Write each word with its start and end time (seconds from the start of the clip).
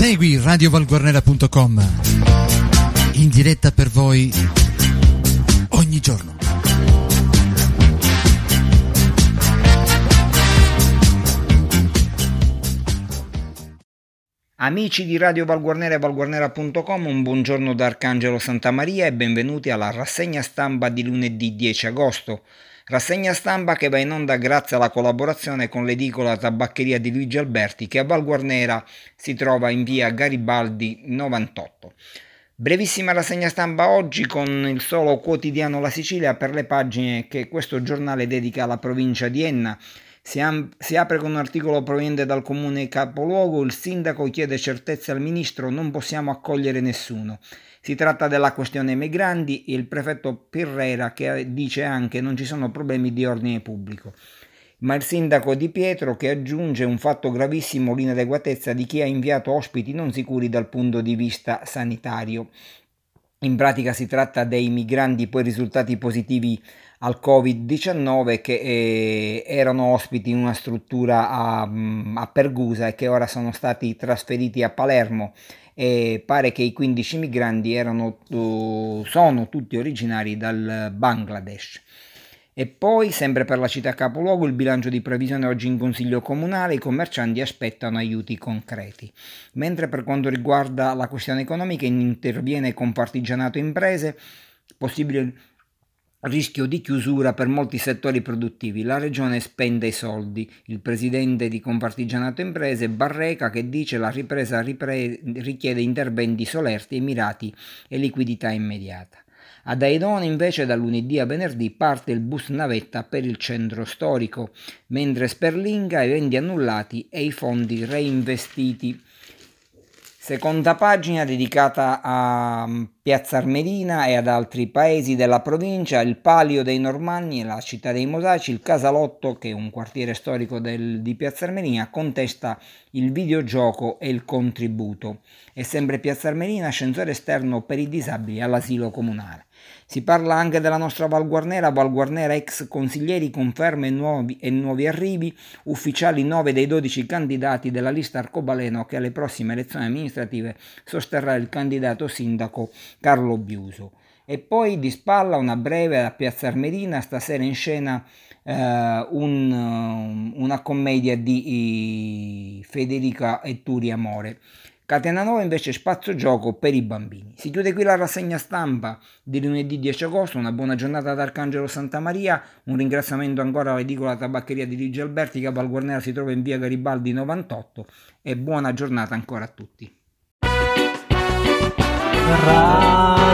Segui 0.00 0.40
radiovalguarnera.com 0.42 1.78
in 3.16 3.28
diretta 3.28 3.70
per 3.70 3.90
voi 3.90 4.32
ogni 5.72 6.00
giorno. 6.00 6.36
Amici 14.56 15.04
di 15.04 15.18
Radio 15.18 15.44
Valguarnera 15.44 15.96
e 15.96 15.98
valguarnera.com, 15.98 17.04
un 17.04 17.22
buongiorno 17.22 17.74
da 17.74 17.84
Arcangelo 17.84 18.38
Santamaria 18.38 19.04
e 19.04 19.12
benvenuti 19.12 19.68
alla 19.68 19.90
rassegna 19.90 20.40
stampa 20.40 20.88
di 20.88 21.04
lunedì 21.04 21.54
10 21.54 21.88
agosto. 21.88 22.44
Rassegna 22.90 23.34
stampa 23.34 23.76
che 23.76 23.88
va 23.88 23.98
in 23.98 24.10
onda 24.10 24.34
grazie 24.34 24.74
alla 24.74 24.90
collaborazione 24.90 25.68
con 25.68 25.84
l'edicola 25.84 26.36
tabaccheria 26.36 26.98
di 26.98 27.12
Luigi 27.12 27.38
Alberti 27.38 27.86
che 27.86 28.00
a 28.00 28.04
Valguarnera 28.04 28.84
si 29.14 29.34
trova 29.34 29.70
in 29.70 29.84
via 29.84 30.10
Garibaldi 30.10 31.02
98. 31.04 31.92
Brevissima 32.56 33.12
rassegna 33.12 33.48
stampa 33.48 33.90
oggi 33.90 34.26
con 34.26 34.66
il 34.66 34.80
solo 34.80 35.20
quotidiano 35.20 35.78
La 35.78 35.88
Sicilia 35.88 36.34
per 36.34 36.50
le 36.52 36.64
pagine 36.64 37.28
che 37.28 37.46
questo 37.46 37.80
giornale 37.80 38.26
dedica 38.26 38.64
alla 38.64 38.78
provincia 38.78 39.28
di 39.28 39.44
Enna 39.44 39.78
si, 40.22 40.40
am- 40.40 40.70
si, 40.78 40.96
apre 40.96 41.18
con 41.18 41.30
un 41.30 41.36
articolo 41.36 41.82
proveniente 41.82 42.26
dal 42.26 42.42
comune 42.42 42.88
capoluogo, 42.88 43.62
il 43.62 43.72
sindaco 43.72 44.28
chiede 44.30 44.58
certezze 44.58 45.10
al 45.10 45.20
ministro, 45.20 45.70
non 45.70 45.90
possiamo 45.90 46.30
accogliere 46.30 46.80
nessuno. 46.80 47.38
Si 47.80 47.94
tratta 47.94 48.28
della 48.28 48.52
questione 48.52 48.94
migranti 48.94 49.64
e 49.64 49.74
il 49.74 49.86
prefetto 49.86 50.36
Pirrera 50.36 51.12
che 51.12 51.52
dice 51.54 51.82
anche 51.82 52.20
non 52.20 52.36
ci 52.36 52.44
sono 52.44 52.70
problemi 52.70 53.12
di 53.12 53.24
ordine 53.24 53.60
pubblico. 53.60 54.12
Ma 54.80 54.94
il 54.94 55.02
sindaco 55.02 55.54
Di 55.54 55.70
Pietro 55.70 56.16
che 56.16 56.30
aggiunge 56.30 56.84
un 56.84 56.98
fatto 56.98 57.30
gravissimo 57.30 57.94
l'inadeguatezza 57.94 58.72
di 58.72 58.84
chi 58.84 59.00
ha 59.00 59.06
inviato 59.06 59.52
ospiti 59.52 59.92
non 59.92 60.12
sicuri 60.12 60.48
dal 60.48 60.68
punto 60.68 61.00
di 61.00 61.14
vista 61.14 61.62
sanitario. 61.64 62.48
In 63.40 63.56
pratica 63.56 63.94
si 63.94 64.06
tratta 64.06 64.44
dei 64.44 64.68
migranti 64.68 65.26
poi 65.26 65.42
risultati 65.42 65.96
positivi 65.96 66.62
al 67.02 67.18
Covid-19 67.22 68.40
che 68.40 68.54
eh, 68.54 69.44
erano 69.46 69.92
ospiti 69.92 70.30
in 70.30 70.36
una 70.36 70.52
struttura 70.52 71.30
a, 71.30 71.66
mm, 71.66 72.16
a, 72.18 72.26
Pergusa 72.26 72.88
e 72.88 72.94
che 72.94 73.08
ora 73.08 73.26
sono 73.26 73.52
stati 73.52 73.96
trasferiti 73.96 74.62
a 74.62 74.70
Palermo 74.70 75.32
e 75.74 76.22
pare 76.24 76.52
che 76.52 76.62
i 76.62 76.72
15 76.72 77.18
migranti 77.18 77.72
erano, 77.72 78.18
uh, 78.28 79.02
sono 79.06 79.48
tutti 79.48 79.78
originari 79.78 80.36
dal 80.36 80.92
Bangladesh. 80.94 81.80
E 82.52 82.66
poi, 82.66 83.10
sempre 83.10 83.46
per 83.46 83.58
la 83.58 83.68
città 83.68 83.94
capoluogo, 83.94 84.44
il 84.44 84.52
bilancio 84.52 84.90
di 84.90 85.00
previsione 85.00 85.46
oggi 85.46 85.68
in 85.68 85.78
consiglio 85.78 86.20
comunale, 86.20 86.74
i 86.74 86.78
commercianti 86.78 87.40
aspettano 87.40 87.96
aiuti 87.96 88.36
concreti. 88.36 89.10
Mentre 89.52 89.88
per 89.88 90.04
quanto 90.04 90.28
riguarda 90.28 90.92
la 90.92 91.08
questione 91.08 91.40
economica 91.40 91.86
interviene 91.86 92.74
con 92.74 92.92
partigianato 92.92 93.56
imprese, 93.56 94.18
possibile 94.76 95.32
rischio 96.22 96.66
di 96.66 96.80
chiusura 96.80 97.32
per 97.32 97.46
molti 97.46 97.78
settori 97.78 98.20
produttivi. 98.20 98.82
La 98.82 98.98
regione 98.98 99.40
spende 99.40 99.86
i 99.86 99.92
soldi. 99.92 100.50
Il 100.66 100.80
presidente 100.80 101.48
di 101.48 101.60
Compartigianato 101.60 102.40
Imprese 102.40 102.88
Barreca 102.88 103.50
che 103.50 103.68
dice 103.68 103.96
la 103.96 104.10
ripresa 104.10 104.60
ripre- 104.60 105.20
richiede 105.36 105.80
interventi 105.80 106.44
solerti 106.44 106.96
e 106.96 107.00
mirati 107.00 107.54
e 107.88 107.96
liquidità 107.96 108.50
immediata. 108.50 109.18
Ad 109.64 109.82
Aidone 109.82 110.24
invece 110.24 110.64
da 110.64 110.74
lunedì 110.74 111.18
a 111.18 111.26
venerdì 111.26 111.70
parte 111.70 112.12
il 112.12 112.20
bus 112.20 112.48
navetta 112.48 113.02
per 113.02 113.26
il 113.26 113.36
centro 113.36 113.84
storico, 113.84 114.52
mentre 114.88 115.28
Sperlinga 115.28 116.02
eventi 116.02 116.36
annullati 116.36 117.06
e 117.10 117.24
i 117.24 117.30
fondi 117.30 117.84
reinvestiti. 117.84 119.00
Seconda 120.30 120.76
pagina 120.76 121.24
dedicata 121.24 122.00
a 122.00 122.64
mm, 122.64 122.84
Piazza 123.02 123.38
Armerina 123.38 124.06
e 124.06 124.14
ad 124.14 124.28
altri 124.28 124.68
paesi 124.68 125.16
della 125.16 125.40
provincia, 125.40 126.00
il 126.02 126.18
Palio 126.18 126.62
dei 126.62 126.78
Normanni, 126.78 127.42
la 127.42 127.58
città 127.58 127.90
dei 127.90 128.06
Mosaici, 128.06 128.52
il 128.52 128.60
Casalotto, 128.60 129.38
che 129.38 129.48
è 129.48 129.52
un 129.52 129.70
quartiere 129.70 130.14
storico 130.14 130.60
del, 130.60 131.02
di 131.02 131.16
Piazza 131.16 131.46
Armerina, 131.46 131.90
contesta 131.90 132.56
il 132.92 133.10
videogioco 133.10 133.98
e 133.98 134.08
il 134.08 134.24
contributo. 134.24 135.22
E 135.52 135.64
sempre 135.64 135.98
Piazza 135.98 136.28
Armerina, 136.28 136.68
ascensore 136.68 137.10
esterno 137.10 137.62
per 137.62 137.80
i 137.80 137.88
disabili 137.88 138.40
all'asilo 138.40 138.92
comunale. 138.92 139.46
Si 139.86 140.02
parla 140.02 140.34
anche 140.34 140.60
della 140.60 140.76
nostra 140.76 141.06
Val 141.06 141.26
Guarnera, 141.26 141.70
Val 141.70 141.90
Guarnera 141.90 142.34
ex 142.34 142.68
consiglieri 142.68 143.30
conferme 143.30 143.88
e 143.88 143.90
nuovi, 143.90 144.38
e 144.40 144.50
nuovi 144.50 144.86
arrivi, 144.86 145.36
ufficiali 145.64 146.22
9 146.22 146.52
dei 146.52 146.66
12 146.66 147.06
candidati 147.06 147.70
della 147.70 147.90
lista 147.90 148.18
arcobaleno 148.18 148.84
che 148.84 148.96
alle 148.96 149.10
prossime 149.10 149.54
elezioni 149.54 149.86
amministrative 149.86 150.56
sosterrà 150.84 151.34
il 151.34 151.48
candidato 151.48 152.06
sindaco 152.08 152.70
Carlo 153.00 153.36
Biuso. 153.36 153.92
E 154.24 154.38
poi 154.38 154.78
di 154.78 154.90
spalla 154.90 155.36
una 155.36 155.56
breve 155.56 156.04
a 156.04 156.12
Piazza 156.12 156.46
Armerina, 156.46 157.00
stasera 157.00 157.42
in 157.42 157.54
scena 157.54 158.04
eh, 158.44 159.06
un, 159.10 160.32
una 160.34 160.60
commedia 160.62 161.16
di 161.16 162.64
Federica 162.68 163.42
Etturi 163.42 163.90
Amore. 163.90 164.38
Catena 164.90 165.22
9 165.22 165.44
invece 165.44 165.72
spazio 165.72 166.16
gioco 166.16 166.54
per 166.54 166.74
i 166.74 166.82
bambini. 166.82 167.32
Si 167.36 167.50
chiude 167.50 167.72
qui 167.72 167.84
la 167.84 167.94
rassegna 167.94 168.38
stampa 168.38 168.98
di 169.22 169.40
lunedì 169.40 169.78
10 169.78 170.02
agosto, 170.02 170.36
una 170.36 170.50
buona 170.50 170.74
giornata 170.74 171.12
ad 171.12 171.20
Arcangelo 171.20 171.68
Santa 171.68 172.00
Maria, 172.00 172.42
un 172.64 172.76
ringraziamento 172.76 173.40
ancora 173.40 173.70
all'edicola 173.70 174.16
tabaccheria 174.16 174.66
di 174.66 174.76
Luigi 174.76 175.00
Alberti 175.00 175.38
che 175.38 175.46
a 175.46 175.52
Valguarnera 175.52 176.00
si 176.00 176.12
trova 176.12 176.32
in 176.32 176.42
via 176.42 176.58
Garibaldi 176.58 177.12
98 177.12 177.86
e 178.20 178.36
buona 178.36 178.72
giornata 178.72 179.14
ancora 179.14 179.44
a 179.44 179.48
tutti. 179.54 179.96
Valguarnera 182.44 183.29